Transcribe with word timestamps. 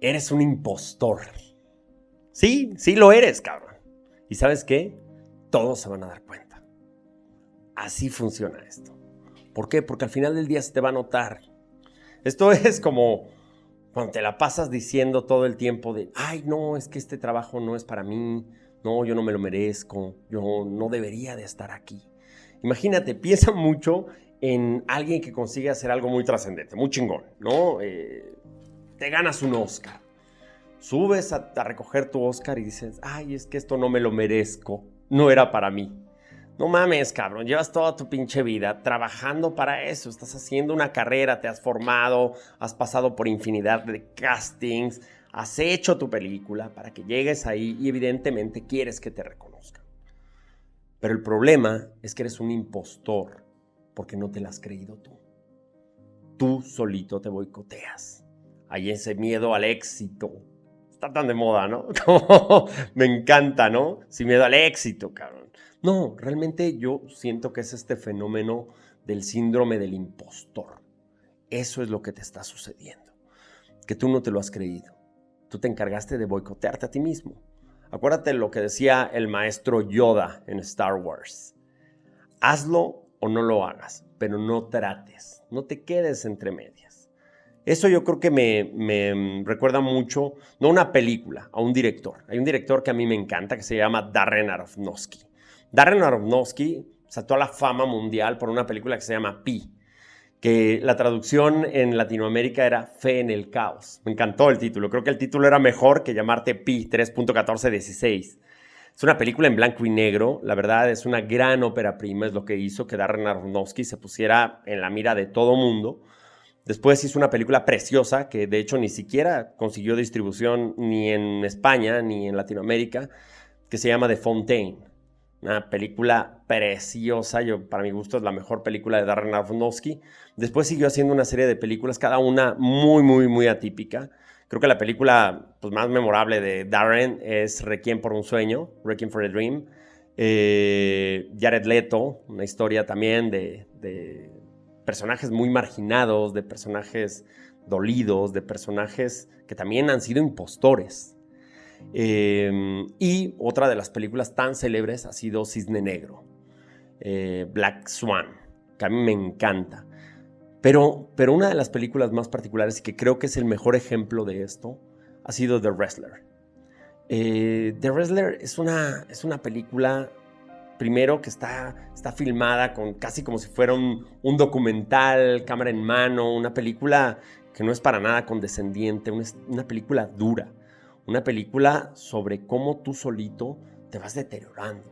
eres 0.00 0.30
un 0.30 0.40
impostor. 0.40 1.20
Sí, 2.32 2.72
sí 2.76 2.94
lo 2.94 3.12
eres, 3.12 3.40
cabrón. 3.40 3.76
¿Y 4.28 4.36
sabes 4.36 4.64
qué? 4.64 4.98
Todos 5.50 5.80
se 5.80 5.88
van 5.88 6.04
a 6.04 6.08
dar 6.08 6.22
cuenta. 6.22 6.62
Así 7.74 8.08
funciona 8.08 8.58
esto. 8.60 8.96
¿Por 9.54 9.68
qué? 9.68 9.82
Porque 9.82 10.04
al 10.04 10.10
final 10.10 10.34
del 10.34 10.46
día 10.46 10.62
se 10.62 10.72
te 10.72 10.80
va 10.80 10.90
a 10.90 10.92
notar. 10.92 11.40
Esto 12.24 12.52
es 12.52 12.80
como 12.80 13.28
cuando 13.92 14.12
te 14.12 14.22
la 14.22 14.38
pasas 14.38 14.70
diciendo 14.70 15.24
todo 15.24 15.46
el 15.46 15.56
tiempo 15.56 15.92
de, 15.92 16.10
ay, 16.14 16.42
no, 16.46 16.76
es 16.76 16.88
que 16.88 16.98
este 16.98 17.18
trabajo 17.18 17.58
no 17.58 17.74
es 17.74 17.84
para 17.84 18.04
mí, 18.04 18.46
no, 18.84 19.04
yo 19.04 19.14
no 19.14 19.22
me 19.22 19.32
lo 19.32 19.38
merezco, 19.38 20.14
yo 20.30 20.64
no 20.64 20.88
debería 20.88 21.34
de 21.34 21.42
estar 21.42 21.72
aquí. 21.72 22.02
Imagínate, 22.62 23.14
piensa 23.14 23.50
mucho 23.52 24.06
en 24.40 24.84
alguien 24.86 25.20
que 25.20 25.32
consigue 25.32 25.70
hacer 25.70 25.90
algo 25.90 26.08
muy 26.08 26.24
trascendente, 26.24 26.76
muy 26.76 26.90
chingón, 26.90 27.24
¿no? 27.40 27.80
Eh, 27.80 28.34
te 28.98 29.10
ganas 29.10 29.42
un 29.42 29.54
Oscar. 29.54 30.00
Subes 30.80 31.32
a, 31.32 31.52
recoger 31.64 32.10
tu 32.10 32.22
Oscar 32.22 32.58
y 32.58 32.64
dices, 32.64 33.00
ay, 33.02 33.34
es 33.34 33.46
que 33.46 33.56
esto 33.56 33.76
no 33.76 33.88
me 33.88 34.00
lo 34.00 34.10
merezco, 34.10 34.84
no 35.08 35.30
era 35.30 35.50
para 35.50 35.70
mí. 35.70 35.92
No 36.58 36.66
mames, 36.66 37.12
cabrón, 37.12 37.46
llevas 37.46 37.70
toda 37.70 37.94
tu 37.94 38.08
pinche 38.08 38.42
vida 38.42 38.82
trabajando 38.82 39.54
para 39.54 39.84
eso, 39.84 40.10
estás 40.10 40.34
haciendo 40.34 40.74
una 40.74 40.92
carrera, 40.92 41.40
te 41.40 41.46
has 41.46 41.60
formado, 41.60 42.34
has 42.58 42.74
pasado 42.74 43.14
por 43.14 43.28
infinidad 43.28 43.84
de 43.84 44.12
castings, 44.14 45.00
has 45.32 45.58
hecho 45.60 45.98
tu 45.98 46.10
película 46.10 46.74
para 46.74 46.92
que 46.92 47.04
llegues 47.04 47.46
ahí 47.46 47.76
y 47.80 47.88
evidentemente 47.88 48.66
quieres 48.66 49.00
que 49.00 49.12
te 49.12 49.22
reconozcan. 49.22 49.84
Pero 50.98 51.14
el 51.14 51.22
problema 51.22 51.88
es 52.02 52.14
que 52.14 52.22
eres 52.22 52.40
un 52.40 52.50
impostor 52.50 53.44
porque 53.94 54.16
no 54.16 54.30
te 54.30 54.40
la 54.40 54.48
has 54.48 54.58
creído 54.58 54.96
tú. 54.96 55.16
Tú 56.36 56.62
solito 56.62 57.20
te 57.20 57.28
boicoteas. 57.28 58.27
Hay 58.68 58.90
ese 58.90 59.14
miedo 59.14 59.54
al 59.54 59.64
éxito. 59.64 60.32
Está 60.90 61.12
tan 61.12 61.26
de 61.26 61.34
moda, 61.34 61.68
¿no? 61.68 61.88
me 62.94 63.04
encanta, 63.04 63.70
¿no? 63.70 64.00
Sin 64.08 64.26
miedo 64.28 64.44
al 64.44 64.54
éxito, 64.54 65.14
cabrón. 65.14 65.50
No, 65.82 66.16
realmente 66.18 66.76
yo 66.76 67.02
siento 67.08 67.52
que 67.52 67.60
es 67.60 67.72
este 67.72 67.96
fenómeno 67.96 68.68
del 69.06 69.22
síndrome 69.22 69.78
del 69.78 69.94
impostor. 69.94 70.82
Eso 71.50 71.82
es 71.82 71.88
lo 71.88 72.02
que 72.02 72.12
te 72.12 72.20
está 72.20 72.42
sucediendo. 72.42 73.12
Que 73.86 73.94
tú 73.94 74.08
no 74.08 74.22
te 74.22 74.30
lo 74.30 74.40
has 74.40 74.50
creído. 74.50 74.92
Tú 75.48 75.58
te 75.58 75.68
encargaste 75.68 76.18
de 76.18 76.26
boicotearte 76.26 76.86
a 76.86 76.90
ti 76.90 77.00
mismo. 77.00 77.40
Acuérdate 77.90 78.34
lo 78.34 78.50
que 78.50 78.60
decía 78.60 79.08
el 79.12 79.28
maestro 79.28 79.80
Yoda 79.80 80.42
en 80.46 80.58
Star 80.58 80.96
Wars. 80.96 81.54
Hazlo 82.40 83.06
o 83.20 83.28
no 83.28 83.42
lo 83.42 83.64
hagas, 83.64 84.04
pero 84.18 84.36
no 84.36 84.66
trates, 84.66 85.42
no 85.50 85.64
te 85.64 85.84
quedes 85.84 86.24
entre 86.24 86.52
medias. 86.52 86.87
Eso 87.68 87.86
yo 87.86 88.02
creo 88.02 88.18
que 88.18 88.30
me, 88.30 89.42
recuerda 89.44 89.80
mucho, 89.80 90.36
no 90.58 90.70
una 90.70 90.90
película, 90.90 91.50
a 91.52 91.60
un 91.60 91.74
director. 91.74 92.24
Hay 92.26 92.38
un 92.38 92.44
director 92.44 92.82
que 92.82 92.90
a 92.90 92.94
mí 92.94 93.06
me 93.06 93.14
encanta 93.14 93.58
que 93.58 93.62
se 93.62 93.76
llama 93.76 94.08
Darren 94.10 94.48
Aronofsky. 94.48 95.18
Darren 95.70 96.02
Aronofsky 96.02 96.86
saltó 97.08 97.34
a 97.34 97.38
la 97.38 97.48
fama 97.48 97.84
mundial 97.84 98.38
por 98.38 98.48
una 98.48 98.64
película 98.64 98.96
que 98.96 99.02
se 99.02 99.12
llama 99.12 99.44
Pi, 99.44 99.70
que 100.40 100.80
la 100.82 100.96
traducción 100.96 101.66
en 101.70 101.98
Latinoamérica 101.98 102.64
era 102.64 102.84
Fe 102.84 103.20
en 103.20 103.28
el 103.28 103.50
Caos. 103.50 104.00
Me 104.06 104.12
encantó 104.12 104.48
el 104.48 104.56
título. 104.56 104.88
Creo 104.88 105.04
que 105.04 105.10
el 105.10 105.18
título 105.18 105.46
era 105.46 105.58
mejor 105.58 106.04
que 106.04 106.14
llamarte 106.14 106.54
Pi 106.54 106.88
3.1416. 106.88 108.38
Es 108.96 109.02
una 109.02 109.18
película 109.18 109.46
en 109.46 109.56
blanco 109.56 109.84
y 109.84 109.90
negro. 109.90 110.40
La 110.42 110.54
verdad 110.54 110.90
es 110.90 111.04
una 111.04 111.20
gran 111.20 111.62
ópera 111.62 111.98
prima. 111.98 112.24
Es 112.24 112.32
lo 112.32 112.46
que 112.46 112.56
hizo 112.56 112.86
que 112.86 112.96
Darren 112.96 113.26
Aronofsky 113.26 113.84
se 113.84 113.98
pusiera 113.98 114.62
en 114.64 114.80
la 114.80 114.88
mira 114.88 115.14
de 115.14 115.26
todo 115.26 115.54
mundo. 115.54 116.00
Después 116.68 117.02
hizo 117.02 117.18
una 117.18 117.30
película 117.30 117.64
preciosa 117.64 118.28
que 118.28 118.46
de 118.46 118.58
hecho 118.58 118.76
ni 118.76 118.90
siquiera 118.90 119.54
consiguió 119.56 119.96
distribución 119.96 120.74
ni 120.76 121.10
en 121.10 121.42
España 121.46 122.02
ni 122.02 122.28
en 122.28 122.36
Latinoamérica, 122.36 123.08
que 123.70 123.78
se 123.78 123.88
llama 123.88 124.06
The 124.06 124.18
Fontaine. 124.18 124.76
Una 125.40 125.70
película 125.70 126.42
preciosa, 126.46 127.40
yo, 127.40 127.70
para 127.70 127.82
mi 127.82 127.90
gusto 127.90 128.18
es 128.18 128.22
la 128.22 128.32
mejor 128.32 128.62
película 128.62 128.98
de 128.98 129.06
Darren 129.06 129.34
Aronofsky. 129.34 130.02
Después 130.36 130.68
siguió 130.68 130.88
haciendo 130.88 131.14
una 131.14 131.24
serie 131.24 131.46
de 131.46 131.56
películas, 131.56 131.98
cada 131.98 132.18
una 132.18 132.54
muy, 132.58 133.02
muy, 133.02 133.28
muy 133.28 133.46
atípica. 133.46 134.10
Creo 134.48 134.60
que 134.60 134.68
la 134.68 134.76
película 134.76 135.56
pues, 135.60 135.72
más 135.72 135.88
memorable 135.88 136.42
de 136.42 136.66
Darren 136.66 137.18
es 137.22 137.62
Requiem 137.62 138.02
por 138.02 138.12
un 138.12 138.24
sueño, 138.24 138.68
Requiem 138.84 139.08
for 139.08 139.24
a 139.24 139.28
Dream. 139.30 139.64
Eh, 140.18 141.30
Jared 141.40 141.64
Leto, 141.64 142.20
una 142.28 142.44
historia 142.44 142.84
también 142.84 143.30
de, 143.30 143.68
de 143.80 144.37
personajes 144.88 145.30
muy 145.30 145.50
marginados, 145.50 146.32
de 146.32 146.42
personajes 146.42 147.26
dolidos, 147.66 148.32
de 148.32 148.40
personajes 148.40 149.28
que 149.46 149.54
también 149.54 149.90
han 149.90 150.00
sido 150.00 150.18
impostores, 150.20 151.18
Em, 151.92 152.86
y 152.98 153.34
otra 153.38 153.68
de 153.68 153.74
las 153.74 153.90
películas 153.90 154.34
tan 154.34 154.54
célebres 154.54 155.06
ha 155.06 155.12
sido 155.12 155.44
Cisne 155.44 155.80
Negro, 155.80 156.24
eh, 157.00 157.46
Black 157.52 157.88
Swan, 157.88 158.26
que 158.78 158.84
a 158.84 158.88
mí 158.88 159.02
me 159.02 159.12
encanta. 159.12 159.86
Pero, 160.60 161.08
pero 161.14 161.32
una 161.32 161.48
de 161.48 161.54
las 161.54 161.70
películas 161.70 162.12
más 162.12 162.28
particulares 162.28 162.80
y 162.80 162.82
que 162.82 162.96
creo 162.96 163.18
que 163.18 163.26
es 163.26 163.36
el 163.36 163.44
mejor 163.44 163.76
ejemplo 163.76 164.24
de 164.24 164.42
esto 164.42 164.78
ha 165.24 165.32
sido 165.32 165.60
The 165.60 165.70
Wrestler. 165.70 166.24
Eh, 167.08 167.76
The 167.80 167.90
Wrestler 167.90 168.38
es 168.40 168.58
una, 168.58 169.06
es 169.08 169.24
una 169.24 169.40
película, 169.40 170.10
primero, 170.78 171.20
que 171.20 171.28
está, 171.28 171.90
está 171.94 172.12
filmada 172.12 172.72
con, 172.72 172.94
casi 172.94 173.22
como 173.22 173.38
si 173.38 173.48
fuera 173.48 173.74
un, 173.74 174.36
documental, 174.36 175.44
cámara 175.44 175.70
en 175.70 175.82
mano, 175.82 176.34
una 176.34 176.54
película 176.54 177.18
que 177.52 177.64
no 177.64 177.72
es 177.72 177.80
para 177.80 178.00
nada 178.00 178.24
condescendiente, 178.24 179.10
una, 179.10 179.66
película 179.66 180.06
dura. 180.06 180.52
Una 181.06 181.24
película 181.24 181.90
sobre 181.94 182.46
cómo 182.46 182.78
tú 182.78 182.94
solito 182.94 183.58
te 183.90 183.98
vas 183.98 184.14
deteriorando. 184.14 184.90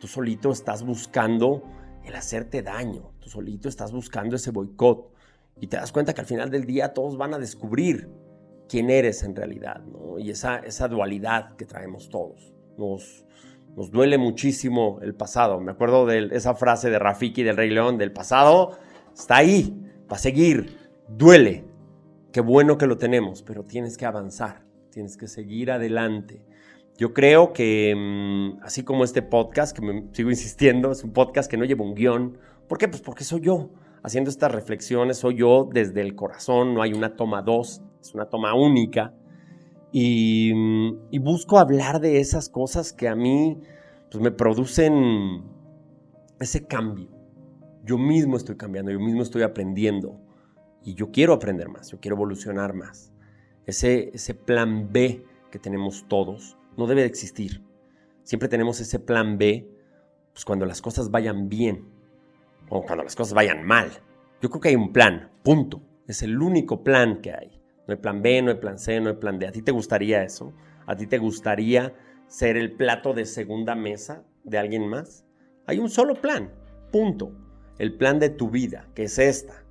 Tú 0.00 0.06
solito 0.06 0.50
estás 0.50 0.82
buscando 0.82 1.62
el 2.04 2.14
hacerte 2.14 2.62
daño. 2.62 3.12
Tú 3.20 3.28
solito 3.28 3.68
estás 3.68 3.92
buscando 3.92 4.36
ese 4.36 4.50
boicot. 4.50 5.12
Y 5.60 5.66
te 5.66 5.76
das 5.76 5.92
cuenta 5.92 6.14
que 6.14 6.22
al 6.22 6.26
final 6.26 6.50
del 6.50 6.64
día 6.64 6.94
todos 6.94 7.18
van 7.18 7.34
a 7.34 7.38
descubrir 7.38 8.08
quién 8.68 8.88
eres 8.88 9.24
en 9.24 9.34
realidad. 9.34 9.82
Y 10.18 10.30
esa, 10.30 10.58
esa 10.58 10.88
dualidad 10.88 11.56
que 11.56 11.66
traemos 11.66 12.08
todos. 12.08 12.54
Nos, 12.78 13.26
nos 13.76 13.90
duele 13.90 14.18
muchísimo 14.18 14.98
el 15.02 15.14
pasado. 15.14 15.60
Me 15.60 15.72
acuerdo 15.72 16.06
de 16.06 16.28
esa 16.32 16.54
frase 16.54 16.90
de 16.90 16.98
Rafiki 16.98 17.42
del 17.42 17.56
Rey 17.56 17.70
León, 17.70 17.98
del 17.98 18.12
pasado 18.12 18.78
está 19.14 19.36
ahí, 19.36 19.74
va 20.10 20.16
a 20.16 20.18
seguir, 20.18 20.76
duele. 21.08 21.64
Qué 22.32 22.40
bueno 22.40 22.78
que 22.78 22.86
lo 22.86 22.96
tenemos, 22.96 23.42
pero 23.42 23.64
tienes 23.64 23.96
que 23.96 24.06
avanzar 24.06 24.70
tienes 24.90 25.16
que 25.16 25.28
seguir 25.28 25.70
adelante. 25.70 26.42
Yo 26.98 27.14
creo 27.14 27.52
que, 27.52 27.94
mm, 27.96 28.62
así 28.62 28.84
como 28.84 29.04
este 29.04 29.22
podcast, 29.22 29.74
que 29.74 29.82
me 29.82 30.08
sigo 30.12 30.30
insistiendo, 30.30 30.92
es 30.92 31.02
un 31.02 31.12
podcast 31.12 31.50
que 31.50 31.56
no 31.56 31.64
lleva 31.64 31.84
un 31.84 31.94
guion. 31.94 32.36
¿Por 32.68 32.76
qué? 32.76 32.88
Pues 32.88 33.00
porque 33.00 33.24
soy 33.24 33.40
yo 33.40 33.70
haciendo 34.02 34.30
estas 34.30 34.52
reflexiones, 34.52 35.18
soy 35.18 35.36
yo 35.36 35.68
desde 35.72 36.00
el 36.02 36.14
corazón, 36.14 36.74
no 36.74 36.82
hay 36.82 36.92
una 36.92 37.16
toma 37.16 37.42
dos, 37.42 37.82
es 38.00 38.14
una 38.14 38.26
toma 38.26 38.54
única. 38.54 39.14
Y, 39.92 40.52
mm, 40.54 40.98
y 41.10 41.18
busco 41.18 41.58
hablar 41.58 42.00
de 42.00 42.20
esas 42.20 42.48
cosas 42.48 42.92
que 42.92 43.08
a 43.08 43.16
mí 43.16 43.60
pues, 44.10 44.22
me 44.22 44.30
producen 44.30 45.42
ese 46.38 46.66
cambio. 46.66 47.08
Yo 47.84 47.98
mismo 47.98 48.36
estoy 48.36 48.56
cambiando, 48.56 48.90
yo 48.92 49.00
mismo 49.00 49.22
estoy 49.22 49.42
aprendiendo. 49.42 50.20
Y 50.82 50.94
yo 50.94 51.10
quiero 51.10 51.34
aprender 51.34 51.68
más, 51.68 51.90
yo 51.90 52.00
quiero 52.00 52.16
evolucionar 52.16 52.74
más. 52.74 53.12
Ese, 53.66 54.10
ese 54.14 54.34
plan 54.34 54.90
B 54.92 55.24
que 55.50 55.58
tenemos 55.58 56.06
todos 56.08 56.56
no 56.76 56.86
debe 56.86 57.02
de 57.02 57.08
existir. 57.08 57.62
Siempre 58.22 58.48
tenemos 58.48 58.80
ese 58.80 58.98
plan 58.98 59.38
B 59.38 59.68
pues 60.32 60.44
cuando 60.44 60.64
las 60.66 60.80
cosas 60.80 61.10
vayan 61.10 61.48
bien 61.48 61.84
o 62.68 62.82
cuando 62.82 63.04
las 63.04 63.16
cosas 63.16 63.34
vayan 63.34 63.64
mal. 63.64 63.90
Yo 64.40 64.48
creo 64.48 64.60
que 64.60 64.68
hay 64.70 64.76
un 64.76 64.92
plan, 64.92 65.30
punto. 65.42 65.82
Es 66.06 66.22
el 66.22 66.40
único 66.40 66.82
plan 66.82 67.20
que 67.20 67.32
hay. 67.32 67.59
No 67.90 67.96
hay 67.96 68.00
plan 68.00 68.22
B, 68.22 68.40
no 68.40 68.52
hay 68.52 68.56
plan 68.56 68.78
C, 68.78 69.00
no 69.00 69.10
hay 69.10 69.16
plan 69.16 69.38
D. 69.38 69.48
¿A 69.48 69.52
ti 69.52 69.62
te 69.62 69.72
gustaría 69.72 70.22
eso? 70.22 70.52
¿A 70.86 70.94
ti 70.94 71.06
te 71.06 71.18
gustaría 71.18 71.92
ser 72.28 72.56
el 72.56 72.72
plato 72.72 73.12
de 73.12 73.26
segunda 73.26 73.74
mesa 73.74 74.22
de 74.44 74.58
alguien 74.58 74.86
más? 74.86 75.26
Hay 75.66 75.78
un 75.78 75.90
solo 75.90 76.14
plan, 76.14 76.52
punto. 76.92 77.32
El 77.78 77.96
plan 77.96 78.20
de 78.20 78.30
tu 78.30 78.48
vida, 78.48 78.86
que 78.94 79.04
es 79.04 79.18
esta. 79.18 79.64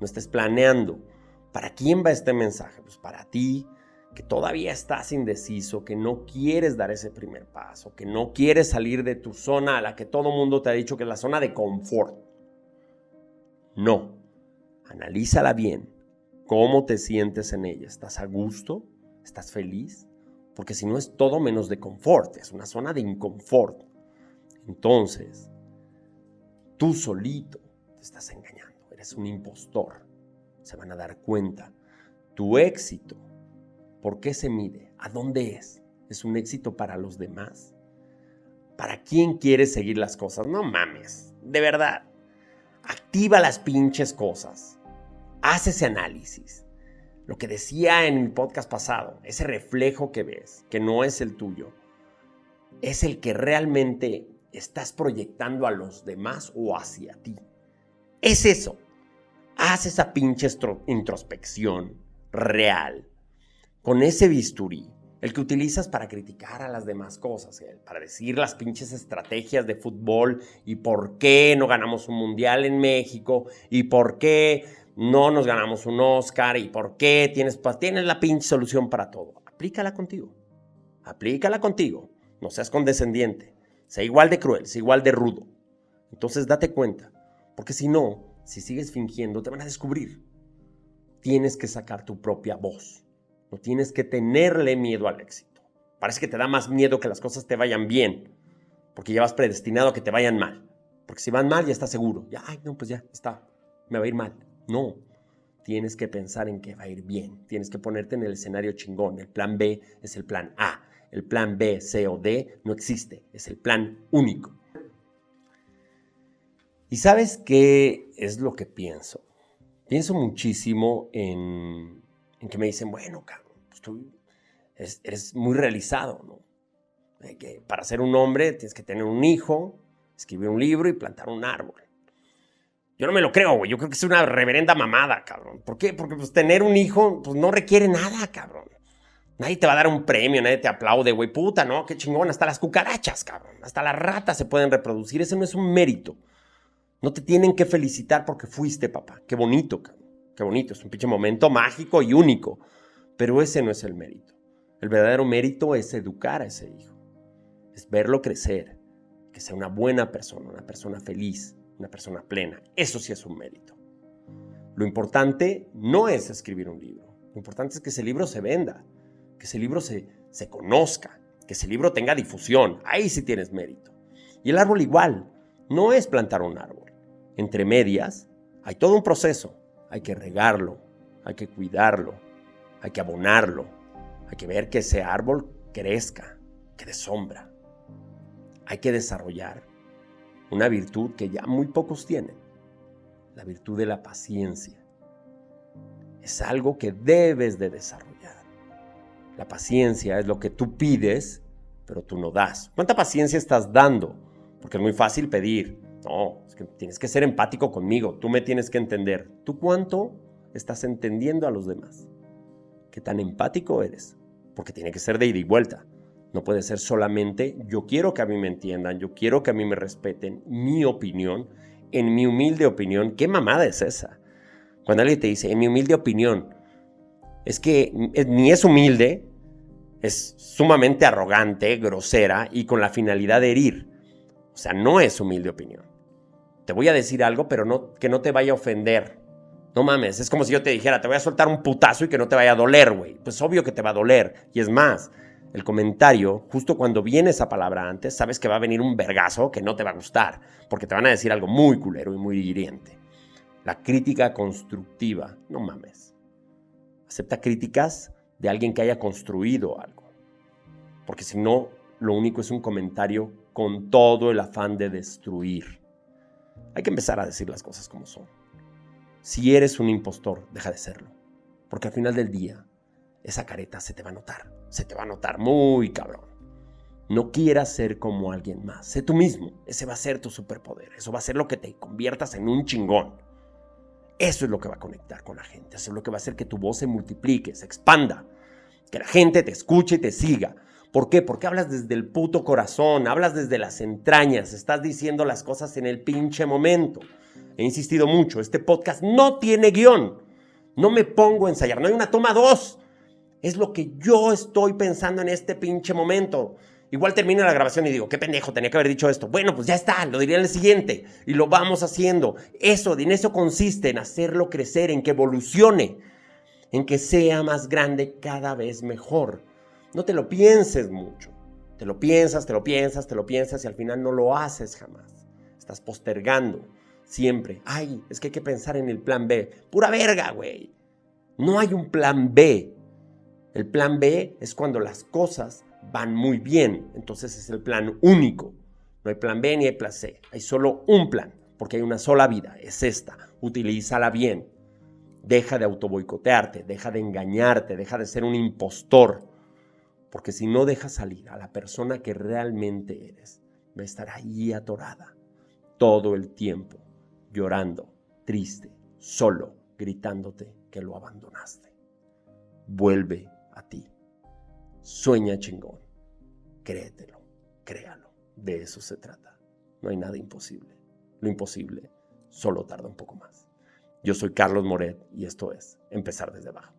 No 0.00 0.06
estés 0.06 0.26
planeando 0.26 0.98
¿Para 1.56 1.70
quién 1.70 2.02
va 2.04 2.10
este 2.10 2.34
mensaje? 2.34 2.82
Pues 2.82 2.98
para 2.98 3.24
ti, 3.24 3.66
que 4.14 4.22
todavía 4.22 4.72
estás 4.72 5.10
indeciso, 5.12 5.86
que 5.86 5.96
no 5.96 6.26
quieres 6.26 6.76
dar 6.76 6.90
ese 6.90 7.10
primer 7.10 7.46
paso, 7.46 7.94
que 7.94 8.04
no 8.04 8.34
quieres 8.34 8.68
salir 8.68 9.04
de 9.04 9.14
tu 9.14 9.32
zona 9.32 9.78
a 9.78 9.80
la 9.80 9.96
que 9.96 10.04
todo 10.04 10.30
mundo 10.30 10.60
te 10.60 10.68
ha 10.68 10.74
dicho 10.74 10.98
que 10.98 11.04
es 11.04 11.08
la 11.08 11.16
zona 11.16 11.40
de 11.40 11.54
confort. 11.54 12.14
No, 13.74 14.18
analízala 14.84 15.54
bien. 15.54 15.95
¿Cómo 16.46 16.84
te 16.84 16.98
sientes 16.98 17.52
en 17.52 17.64
ella? 17.64 17.86
¿Estás 17.86 18.18
a 18.18 18.26
gusto? 18.26 18.84
¿Estás 19.24 19.50
feliz? 19.50 20.06
Porque 20.54 20.74
si 20.74 20.86
no 20.86 20.96
es 20.96 21.16
todo 21.16 21.40
menos 21.40 21.68
de 21.68 21.78
confort, 21.78 22.36
es 22.36 22.52
una 22.52 22.66
zona 22.66 22.92
de 22.92 23.00
inconfort. 23.00 23.82
Entonces, 24.66 25.50
tú 26.76 26.94
solito 26.94 27.60
te 27.96 28.02
estás 28.02 28.30
engañando, 28.30 28.76
eres 28.90 29.12
un 29.14 29.26
impostor 29.26 30.06
se 30.62 30.76
van 30.76 30.90
a 30.90 30.96
dar 30.96 31.18
cuenta. 31.18 31.72
Tu 32.34 32.58
éxito 32.58 33.16
¿Por 34.06 34.20
qué 34.20 34.34
se 34.34 34.48
mide? 34.48 34.92
¿A 34.98 35.08
dónde 35.08 35.56
es? 35.56 35.82
¿Es 36.08 36.24
un 36.24 36.36
éxito 36.36 36.76
para 36.76 36.96
los 36.96 37.18
demás? 37.18 37.74
¿Para 38.76 39.02
quién 39.02 39.38
quieres 39.38 39.72
seguir 39.72 39.98
las 39.98 40.16
cosas? 40.16 40.46
No 40.46 40.62
mames, 40.62 41.34
de 41.42 41.60
verdad. 41.60 42.04
Activa 42.84 43.40
las 43.40 43.58
pinches 43.58 44.12
cosas. 44.12 44.75
Haz 45.48 45.68
ese 45.68 45.86
análisis. 45.86 46.66
Lo 47.28 47.38
que 47.38 47.46
decía 47.46 48.08
en 48.08 48.20
mi 48.20 48.28
podcast 48.30 48.68
pasado, 48.68 49.20
ese 49.22 49.44
reflejo 49.44 50.10
que 50.10 50.24
ves, 50.24 50.66
que 50.70 50.80
no 50.80 51.04
es 51.04 51.20
el 51.20 51.36
tuyo, 51.36 51.72
es 52.82 53.04
el 53.04 53.20
que 53.20 53.32
realmente 53.32 54.26
estás 54.50 54.92
proyectando 54.92 55.68
a 55.68 55.70
los 55.70 56.04
demás 56.04 56.52
o 56.56 56.76
hacia 56.76 57.14
ti. 57.22 57.36
Es 58.22 58.44
eso. 58.44 58.76
Haz 59.56 59.86
esa 59.86 60.12
pinche 60.12 60.48
introspección 60.88 61.96
real 62.32 63.06
con 63.82 64.02
ese 64.02 64.26
bisturí, 64.26 64.90
el 65.20 65.32
que 65.32 65.42
utilizas 65.42 65.86
para 65.86 66.08
criticar 66.08 66.60
a 66.60 66.68
las 66.68 66.86
demás 66.86 67.18
cosas, 67.18 67.62
para 67.84 68.00
decir 68.00 68.36
las 68.36 68.56
pinches 68.56 68.90
estrategias 68.90 69.64
de 69.64 69.76
fútbol 69.76 70.42
y 70.64 70.74
por 70.74 71.18
qué 71.18 71.54
no 71.56 71.68
ganamos 71.68 72.08
un 72.08 72.16
mundial 72.16 72.64
en 72.64 72.80
México 72.80 73.46
y 73.70 73.84
por 73.84 74.18
qué 74.18 74.64
no 74.96 75.30
nos 75.30 75.46
ganamos 75.46 75.84
un 75.84 76.00
Oscar 76.00 76.56
y 76.56 76.70
por 76.70 76.96
qué 76.96 77.30
tienes, 77.32 77.60
la 78.04 78.18
pinche 78.18 78.48
solución 78.48 78.88
para 78.88 79.10
todo. 79.10 79.34
Aplícala 79.44 79.92
contigo. 79.92 80.34
Aplícala 81.04 81.60
contigo. 81.60 82.08
No 82.40 82.48
seas 82.48 82.70
condescendiente. 82.70 83.54
Sea 83.88 84.04
igual 84.04 84.30
de 84.30 84.38
cruel, 84.38 84.66
sea 84.66 84.80
igual 84.80 85.02
de 85.02 85.12
rudo. 85.12 85.46
Entonces 86.12 86.46
date 86.46 86.72
cuenta. 86.72 87.12
Porque 87.56 87.74
si 87.74 87.88
no, 87.88 88.24
si 88.44 88.62
sigues 88.62 88.90
fingiendo, 88.90 89.42
te 89.42 89.50
van 89.50 89.60
a 89.60 89.66
descubrir. 89.66 90.24
Tienes 91.20 91.58
que 91.58 91.66
sacar 91.66 92.06
tu 92.06 92.22
propia 92.22 92.56
voz. 92.56 93.04
No 93.50 93.58
tienes 93.58 93.92
que 93.92 94.02
tenerle 94.02 94.76
miedo 94.76 95.08
al 95.08 95.20
éxito. 95.20 95.60
Parece 95.98 96.20
que 96.20 96.28
te 96.28 96.38
da 96.38 96.48
más 96.48 96.70
miedo 96.70 97.00
que 97.00 97.08
las 97.08 97.20
cosas 97.20 97.46
te 97.46 97.56
vayan 97.56 97.86
bien. 97.86 98.34
Porque 98.94 99.12
ya 99.12 99.20
vas 99.20 99.34
predestinado 99.34 99.90
a 99.90 99.94
que 99.94 100.00
te 100.00 100.10
vayan 100.10 100.38
mal. 100.38 100.70
Porque 101.04 101.20
si 101.20 101.30
van 101.30 101.48
mal, 101.48 101.66
ya 101.66 101.72
estás 101.72 101.90
seguro. 101.90 102.26
Ya, 102.30 102.42
ay, 102.46 102.60
no, 102.64 102.78
pues 102.78 102.88
ya, 102.88 103.04
está. 103.12 103.46
Me 103.90 103.98
va 103.98 104.06
a 104.06 104.08
ir 104.08 104.14
mal. 104.14 104.34
No. 104.68 104.96
Tienes 105.64 105.96
que 105.96 106.06
pensar 106.06 106.48
en 106.48 106.60
que 106.60 106.74
va 106.74 106.84
a 106.84 106.88
ir 106.88 107.02
bien. 107.02 107.46
Tienes 107.48 107.70
que 107.70 107.78
ponerte 107.78 108.14
en 108.14 108.22
el 108.22 108.32
escenario 108.32 108.72
chingón. 108.72 109.18
El 109.18 109.28
plan 109.28 109.58
B 109.58 109.80
es 110.02 110.16
el 110.16 110.24
plan 110.24 110.54
A. 110.56 110.82
El 111.10 111.24
plan 111.24 111.58
B, 111.58 111.80
C 111.80 112.06
o 112.06 112.18
D 112.18 112.60
no 112.64 112.72
existe. 112.72 113.22
Es 113.32 113.48
el 113.48 113.56
plan 113.56 113.98
único. 114.10 114.56
¿Y 116.88 116.96
sabes 116.98 117.38
qué 117.38 118.10
es 118.16 118.38
lo 118.38 118.54
que 118.54 118.66
pienso? 118.66 119.24
Pienso 119.88 120.14
muchísimo 120.14 121.08
en, 121.12 122.02
que 122.48 122.58
me 122.58 122.66
dicen, 122.66 122.90
bueno, 122.90 123.24
cabrón, 123.24 123.60
pues 123.68 125.34
muy 125.34 125.56
realizado, 125.56 126.22
¿no? 126.26 126.46
que 127.38 127.60
para 127.66 127.82
ser 127.82 128.00
un 128.00 128.14
hombre 128.14 128.52
tienes 128.52 128.72
que 128.72 128.84
tener 128.84 129.02
un 129.02 129.24
hijo, 129.24 129.78
escribir 130.16 130.48
un 130.48 130.60
libro 130.60 130.88
y 130.88 130.92
plantar 130.92 131.28
un 131.28 131.44
árbol. 131.44 131.82
Yo 132.98 133.06
no 133.06 133.12
me 133.12 133.20
lo 133.20 133.30
creo, 133.30 133.58
güey. 133.58 133.70
Yo 133.70 133.76
creo 133.76 133.90
que 133.90 133.96
es 133.96 134.02
una 134.04 134.24
reverenda 134.24 134.74
mamada, 134.74 135.22
cabrón. 135.24 135.60
¿Por 135.64 135.76
qué? 135.76 135.92
Porque 135.92 136.16
pues 136.16 136.32
tener 136.32 136.62
un 136.62 136.76
hijo 136.76 137.22
pues 137.22 137.36
no 137.36 137.50
requiere 137.50 137.88
nada, 137.88 138.26
cabrón. 138.28 138.64
Nadie 139.38 139.58
te 139.58 139.66
va 139.66 139.74
a 139.74 139.76
dar 139.76 139.86
un 139.86 140.04
premio, 140.04 140.40
nadie 140.40 140.56
te 140.56 140.68
aplaude, 140.68 141.12
güey. 141.12 141.30
Puta, 141.30 141.64
¿no? 141.66 141.84
Qué 141.84 141.96
chingón. 141.96 142.30
Hasta 142.30 142.46
las 142.46 142.58
cucarachas, 142.58 143.22
cabrón. 143.22 143.56
Hasta 143.62 143.82
las 143.82 143.94
ratas 143.94 144.38
se 144.38 144.46
pueden 144.46 144.70
reproducir. 144.70 145.20
Ese 145.20 145.36
no 145.36 145.44
es 145.44 145.54
un 145.54 145.72
mérito. 145.74 146.16
No 147.02 147.12
te 147.12 147.20
tienen 147.20 147.54
que 147.54 147.66
felicitar 147.66 148.24
porque 148.24 148.46
fuiste 148.46 148.88
papá. 148.88 149.20
Qué 149.28 149.36
bonito, 149.36 149.82
cabrón. 149.82 150.06
Qué 150.34 150.42
bonito. 150.42 150.72
Es 150.72 150.82
un 150.82 150.90
pinche 150.90 151.06
momento 151.06 151.50
mágico 151.50 152.00
y 152.00 152.14
único. 152.14 152.60
Pero 153.18 153.42
ese 153.42 153.60
no 153.60 153.70
es 153.70 153.84
el 153.84 153.94
mérito. 153.94 154.34
El 154.80 154.88
verdadero 154.88 155.26
mérito 155.26 155.74
es 155.74 155.92
educar 155.92 156.40
a 156.40 156.46
ese 156.46 156.70
hijo. 156.70 156.96
Es 157.74 157.90
verlo 157.90 158.22
crecer. 158.22 158.78
Que 159.34 159.40
sea 159.40 159.54
una 159.54 159.68
buena 159.68 160.10
persona, 160.10 160.48
una 160.48 160.64
persona 160.64 160.98
feliz, 160.98 161.54
una 161.78 161.88
persona 161.88 162.22
plena. 162.22 162.62
Eso 162.74 162.98
sí 162.98 163.12
es 163.12 163.24
un 163.26 163.36
mérito. 163.36 163.74
Lo 164.74 164.86
importante 164.86 165.68
no 165.74 166.08
es 166.08 166.30
escribir 166.30 166.68
un 166.68 166.80
libro. 166.80 167.06
Lo 167.32 167.38
importante 167.38 167.74
es 167.74 167.80
que 167.80 167.90
ese 167.90 168.02
libro 168.02 168.26
se 168.26 168.40
venda 168.40 168.84
que 169.38 169.46
ese 169.46 169.58
libro 169.58 169.80
se, 169.80 170.08
se 170.30 170.48
conozca, 170.48 171.18
que 171.46 171.54
ese 171.54 171.68
libro 171.68 171.92
tenga 171.92 172.14
difusión. 172.14 172.80
Ahí 172.84 173.08
sí 173.08 173.22
tienes 173.22 173.52
mérito. 173.52 173.92
Y 174.42 174.50
el 174.50 174.58
árbol 174.58 174.80
igual, 174.80 175.30
no 175.68 175.92
es 175.92 176.06
plantar 176.06 176.42
un 176.42 176.58
árbol. 176.58 176.92
Entre 177.36 177.64
medias 177.64 178.28
hay 178.62 178.76
todo 178.76 178.96
un 178.96 179.02
proceso. 179.02 179.56
Hay 179.90 180.00
que 180.00 180.14
regarlo, 180.14 180.78
hay 181.24 181.34
que 181.34 181.48
cuidarlo, 181.48 182.14
hay 182.82 182.90
que 182.90 183.00
abonarlo, 183.00 183.66
hay 184.28 184.36
que 184.36 184.46
ver 184.46 184.68
que 184.68 184.78
ese 184.78 185.02
árbol 185.02 185.48
crezca, 185.72 186.38
que 186.76 186.86
dé 186.86 186.94
sombra. 186.94 187.50
Hay 188.66 188.78
que 188.78 188.90
desarrollar 188.90 189.65
una 190.50 190.68
virtud 190.68 191.12
que 191.14 191.28
ya 191.28 191.42
muy 191.46 191.66
pocos 191.66 192.06
tienen, 192.06 192.36
la 193.34 193.44
virtud 193.44 193.76
de 193.76 193.86
la 193.86 194.02
paciencia. 194.02 194.78
Es 196.22 196.42
algo 196.42 196.78
que 196.78 196.92
debes 196.92 197.58
de 197.58 197.70
desarrollar. 197.70 198.36
La 199.36 199.46
paciencia 199.46 200.18
es 200.18 200.26
lo 200.26 200.40
que 200.40 200.50
tú 200.50 200.76
pides, 200.76 201.42
pero 201.84 202.02
tú 202.02 202.18
no 202.18 202.30
das. 202.30 202.70
¿Cuánta 202.74 202.96
paciencia 202.96 203.38
estás 203.38 203.72
dando? 203.72 204.16
Porque 204.60 204.78
es 204.78 204.82
muy 204.82 204.92
fácil 204.92 205.28
pedir. 205.28 205.78
No, 206.04 206.42
tienes 206.78 206.98
que 206.98 207.08
ser 207.08 207.22
empático 207.22 207.70
conmigo. 207.70 208.14
Tú 208.14 208.28
me 208.28 208.40
tienes 208.40 208.70
que 208.70 208.78
entender. 208.78 209.30
¿Tú 209.44 209.58
cuánto 209.58 210.12
estás 210.54 210.84
entendiendo 210.84 211.46
a 211.46 211.50
los 211.50 211.66
demás? 211.66 212.08
¿Qué 212.90 213.00
tan 213.00 213.20
empático 213.20 213.82
eres? 213.82 214.16
Porque 214.54 214.72
tiene 214.72 214.90
que 214.90 214.98
ser 214.98 215.18
de 215.18 215.26
ida 215.26 215.38
y 215.38 215.44
vuelta. 215.44 215.84
No 216.36 216.44
puede 216.44 216.60
ser 216.60 216.78
solamente 216.78 217.56
yo 217.66 217.86
quiero 217.86 218.12
que 218.12 218.20
a 218.20 218.26
mí 218.26 218.36
me 218.36 218.48
entiendan, 218.48 218.98
yo 218.98 219.14
quiero 219.14 219.42
que 219.42 219.52
a 219.52 219.54
mí 219.54 219.64
me 219.64 219.74
respeten 219.74 220.42
mi 220.46 220.84
opinión, 220.84 221.48
en 221.92 222.14
mi 222.14 222.26
humilde 222.26 222.66
opinión. 222.66 223.12
¿Qué 223.12 223.26
mamada 223.26 223.64
es 223.64 223.80
esa? 223.80 224.18
Cuando 224.84 225.00
alguien 225.00 225.18
te 225.18 225.28
dice, 225.28 225.50
en 225.50 225.58
mi 225.58 225.66
humilde 225.66 225.94
opinión, 225.94 226.54
es 227.46 227.58
que 227.58 227.90
ni 228.28 228.52
es 228.52 228.66
humilde, 228.66 229.24
es 230.02 230.34
sumamente 230.36 231.06
arrogante, 231.06 231.74
grosera 231.78 232.50
y 232.52 232.66
con 232.66 232.82
la 232.82 232.90
finalidad 232.90 233.40
de 233.40 233.52
herir. 233.52 233.88
O 234.52 234.58
sea, 234.58 234.74
no 234.74 235.00
es 235.00 235.18
humilde 235.18 235.48
opinión. 235.48 235.86
Te 236.66 236.74
voy 236.74 236.88
a 236.88 236.92
decir 236.92 237.24
algo, 237.24 237.48
pero 237.48 237.64
no, 237.64 237.94
que 237.94 238.10
no 238.10 238.20
te 238.20 238.30
vaya 238.30 238.52
a 238.52 238.56
ofender. 238.56 239.20
No 239.74 239.84
mames, 239.84 240.20
es 240.20 240.28
como 240.28 240.44
si 240.44 240.52
yo 240.52 240.62
te 240.62 240.68
dijera, 240.68 241.00
te 241.00 241.08
voy 241.08 241.16
a 241.16 241.20
soltar 241.20 241.48
un 241.48 241.62
putazo 241.62 242.04
y 242.04 242.08
que 242.08 242.18
no 242.18 242.28
te 242.28 242.36
vaya 242.36 242.52
a 242.52 242.56
doler, 242.56 242.92
güey. 242.92 243.14
Pues 243.14 243.40
obvio 243.40 243.64
que 243.64 243.72
te 243.72 243.80
va 243.80 243.88
a 243.90 243.94
doler. 243.94 244.34
Y 244.52 244.60
es 244.60 244.68
más, 244.68 245.10
el 245.56 245.64
comentario, 245.64 246.44
justo 246.52 246.76
cuando 246.76 247.02
viene 247.02 247.30
esa 247.30 247.48
palabra 247.48 247.88
antes, 247.88 248.14
sabes 248.14 248.38
que 248.38 248.46
va 248.46 248.56
a 248.56 248.58
venir 248.58 248.82
un 248.82 248.94
vergazo 248.94 249.50
que 249.50 249.62
no 249.62 249.74
te 249.74 249.84
va 249.84 249.88
a 249.88 249.94
gustar, 249.94 250.38
porque 250.68 250.86
te 250.86 250.94
van 250.94 251.06
a 251.06 251.08
decir 251.08 251.32
algo 251.32 251.46
muy 251.46 251.78
culero 251.78 252.12
y 252.12 252.18
muy 252.18 252.40
hiriente. 252.40 252.98
La 253.64 253.82
crítica 253.82 254.34
constructiva, 254.34 255.38
no 255.48 255.60
mames. 255.60 256.14
Acepta 257.08 257.40
críticas 257.40 258.12
de 258.38 258.50
alguien 258.50 258.74
que 258.74 258.82
haya 258.82 258.98
construido 258.98 259.80
algo. 259.80 260.02
Porque 261.06 261.24
si 261.24 261.38
no, 261.38 261.70
lo 262.00 262.12
único 262.12 262.42
es 262.42 262.50
un 262.50 262.60
comentario 262.60 263.32
con 263.54 263.88
todo 263.88 264.30
el 264.30 264.40
afán 264.40 264.76
de 264.76 264.90
destruir. 264.90 265.80
Hay 266.74 266.82
que 266.82 266.90
empezar 266.90 267.18
a 267.18 267.24
decir 267.24 267.48
las 267.48 267.62
cosas 267.62 267.88
como 267.88 268.04
son. 268.04 268.26
Si 269.22 269.56
eres 269.56 269.80
un 269.80 269.88
impostor, 269.88 270.46
deja 270.52 270.70
de 270.70 270.76
serlo. 270.76 271.08
Porque 271.70 271.88
al 271.88 271.94
final 271.94 272.14
del 272.14 272.30
día, 272.30 272.66
esa 273.24 273.46
careta 273.46 273.80
se 273.80 273.94
te 273.94 274.02
va 274.02 274.10
a 274.10 274.12
notar. 274.12 274.55
Se 274.68 274.84
te 274.84 274.94
va 274.94 275.02
a 275.02 275.06
notar 275.06 275.38
muy 275.38 275.90
cabrón. 275.92 276.26
No 277.08 277.30
quieras 277.30 277.72
ser 277.72 277.98
como 277.98 278.32
alguien 278.32 278.64
más. 278.64 278.86
Sé 278.86 279.02
tú 279.02 279.14
mismo. 279.14 279.52
Ese 279.66 279.86
va 279.86 279.92
a 279.92 279.96
ser 279.96 280.18
tu 280.18 280.30
superpoder. 280.30 280.90
Eso 280.96 281.12
va 281.12 281.18
a 281.18 281.22
ser 281.22 281.36
lo 281.36 281.46
que 281.46 281.56
te 281.56 281.74
conviertas 281.74 282.34
en 282.34 282.48
un 282.48 282.64
chingón. 282.64 283.14
Eso 284.18 284.44
es 284.44 284.50
lo 284.50 284.58
que 284.58 284.68
va 284.68 284.74
a 284.76 284.80
conectar 284.80 285.22
con 285.22 285.36
la 285.36 285.44
gente. 285.44 285.76
Eso 285.76 285.90
es 285.90 285.94
lo 285.94 286.02
que 286.02 286.10
va 286.10 286.16
a 286.16 286.18
hacer 286.18 286.36
que 286.36 286.44
tu 286.44 286.58
voz 286.58 286.78
se 286.78 286.86
multiplique, 286.86 287.54
se 287.54 287.64
expanda. 287.64 288.24
Que 288.90 288.98
la 288.98 289.06
gente 289.06 289.42
te 289.42 289.52
escuche 289.52 289.96
y 289.96 289.98
te 289.98 290.10
siga. 290.10 290.56
¿Por 290.92 291.10
qué? 291.10 291.20
Porque 291.20 291.46
hablas 291.46 291.70
desde 291.70 291.94
el 291.94 292.08
puto 292.08 292.42
corazón, 292.42 293.06
hablas 293.06 293.34
desde 293.34 293.58
las 293.58 293.80
entrañas, 293.80 294.54
estás 294.54 294.80
diciendo 294.80 295.24
las 295.26 295.42
cosas 295.42 295.76
en 295.76 295.86
el 295.86 296.00
pinche 296.00 296.46
momento. 296.46 297.00
He 297.58 297.64
insistido 297.64 298.06
mucho, 298.06 298.40
este 298.40 298.58
podcast 298.58 299.02
no 299.02 299.38
tiene 299.38 299.70
guion. 299.70 300.22
No 300.76 300.90
me 300.90 301.04
pongo 301.04 301.46
a 301.46 301.50
ensayar, 301.50 301.80
no 301.80 301.88
hay 301.88 301.92
una 301.92 302.10
toma 302.10 302.32
dos. 302.32 302.78
Es 303.42 303.56
lo 303.56 303.72
que 303.72 303.92
yo 303.98 304.32
estoy 304.32 304.74
pensando 304.74 305.22
en 305.22 305.28
este 305.28 305.54
pinche 305.54 305.94
momento. 305.94 306.56
Igual 306.90 307.14
termina 307.14 307.44
la 307.44 307.52
grabación 307.52 307.86
y 307.86 307.90
digo, 307.90 308.08
qué 308.08 308.18
pendejo, 308.18 308.52
tenía 308.52 308.70
que 308.70 308.76
haber 308.76 308.88
dicho 308.88 309.08
esto. 309.08 309.28
Bueno, 309.28 309.54
pues 309.54 309.66
ya 309.66 309.74
está, 309.74 310.04
lo 310.06 310.18
diría 310.18 310.36
en 310.36 310.42
el 310.42 310.48
siguiente. 310.48 311.04
Y 311.26 311.34
lo 311.34 311.48
vamos 311.48 311.82
haciendo. 311.82 312.36
Eso, 312.60 312.98
en 312.98 313.12
eso 313.12 313.32
consiste, 313.32 313.90
en 313.90 313.98
hacerlo 313.98 314.48
crecer, 314.50 314.90
en 314.90 315.02
que 315.02 315.10
evolucione, 315.10 315.98
en 316.72 316.86
que 316.86 316.98
sea 316.98 317.42
más 317.42 317.68
grande 317.68 318.18
cada 318.20 318.54
vez 318.54 318.82
mejor. 318.82 319.42
No 319.94 320.04
te 320.04 320.12
lo 320.12 320.28
pienses 320.28 320.90
mucho. 320.90 321.30
Te 321.76 321.84
lo 321.84 322.00
piensas, 322.00 322.46
te 322.46 322.52
lo 322.52 322.64
piensas, 322.64 323.06
te 323.06 323.14
lo 323.14 323.26
piensas 323.26 323.64
y 323.64 323.66
al 323.66 323.74
final 323.74 324.02
no 324.02 324.12
lo 324.12 324.36
haces 324.36 324.76
jamás. 324.76 325.26
Estás 325.58 325.80
postergando 325.80 326.66
siempre. 327.04 327.60
Ay, 327.64 328.02
es 328.08 328.20
que 328.20 328.28
hay 328.28 328.32
que 328.32 328.40
pensar 328.40 328.76
en 328.76 328.88
el 328.88 328.98
plan 328.98 329.28
B. 329.28 329.50
Pura 329.70 329.90
verga, 329.90 330.30
güey. 330.30 330.72
No 331.38 331.58
hay 331.58 331.74
un 331.74 331.90
plan 331.90 332.32
B. 332.32 332.75
El 333.56 333.66
plan 333.66 333.98
B 333.98 334.36
es 334.38 334.54
cuando 334.54 334.80
las 334.80 335.04
cosas 335.04 335.64
van 335.90 336.14
muy 336.14 336.36
bien. 336.36 336.90
Entonces 336.94 337.38
es 337.38 337.48
el 337.48 337.62
plan 337.62 337.96
único. 338.02 338.52
No 339.02 339.08
hay 339.08 339.14
plan 339.14 339.40
B 339.40 339.56
ni 339.56 339.66
hay 339.66 339.72
plan 339.72 339.92
C. 339.92 340.20
Hay 340.30 340.40
solo 340.40 340.84
un 340.86 341.08
plan, 341.08 341.32
porque 341.56 341.76
hay 341.76 341.82
una 341.82 341.96
sola 341.96 342.28
vida. 342.28 342.58
Es 342.60 342.82
esta. 342.82 343.16
Utilízala 343.40 344.10
bien. 344.10 344.46
Deja 345.22 345.58
de 345.58 345.64
autoboicotearte, 345.64 346.64
deja 346.64 346.90
de 346.90 347.00
engañarte, 347.00 347.78
deja 347.78 347.96
de 347.96 348.04
ser 348.04 348.24
un 348.24 348.34
impostor. 348.34 349.26
Porque 350.10 350.32
si 350.32 350.46
no 350.46 350.66
dejas 350.66 350.92
salir 350.92 351.30
a 351.30 351.38
la 351.38 351.50
persona 351.50 352.02
que 352.02 352.12
realmente 352.12 353.08
eres, 353.08 353.40
va 353.74 353.80
a 353.80 353.86
estar 353.86 354.10
ahí 354.10 354.52
atorada 354.52 355.16
todo 355.78 356.14
el 356.14 356.28
tiempo, 356.34 356.76
llorando, 357.32 357.88
triste, 358.26 358.70
solo, 358.98 359.54
gritándote 359.78 360.54
que 360.70 360.82
lo 360.82 360.94
abandonaste. 360.94 361.72
Vuelve 362.66 363.30
a 363.56 363.68
ti. 363.68 363.90
Sueña 364.82 365.38
chingón. 365.38 365.80
Créetelo, 366.62 367.20
créalo. 367.64 368.10
De 368.36 368.62
eso 368.62 368.80
se 368.80 368.96
trata. 368.98 369.38
No 369.82 369.90
hay 369.90 369.96
nada 369.96 370.16
imposible. 370.16 370.78
Lo 371.20 371.28
imposible 371.28 371.90
solo 372.28 372.64
tarda 372.66 372.86
un 372.86 372.96
poco 372.96 373.16
más. 373.16 373.48
Yo 374.04 374.14
soy 374.14 374.32
Carlos 374.32 374.64
Moret 374.64 375.04
y 375.12 375.24
esto 375.24 375.52
es 375.52 375.80
Empezar 375.90 376.32
desde 376.32 376.50
abajo. 376.50 376.75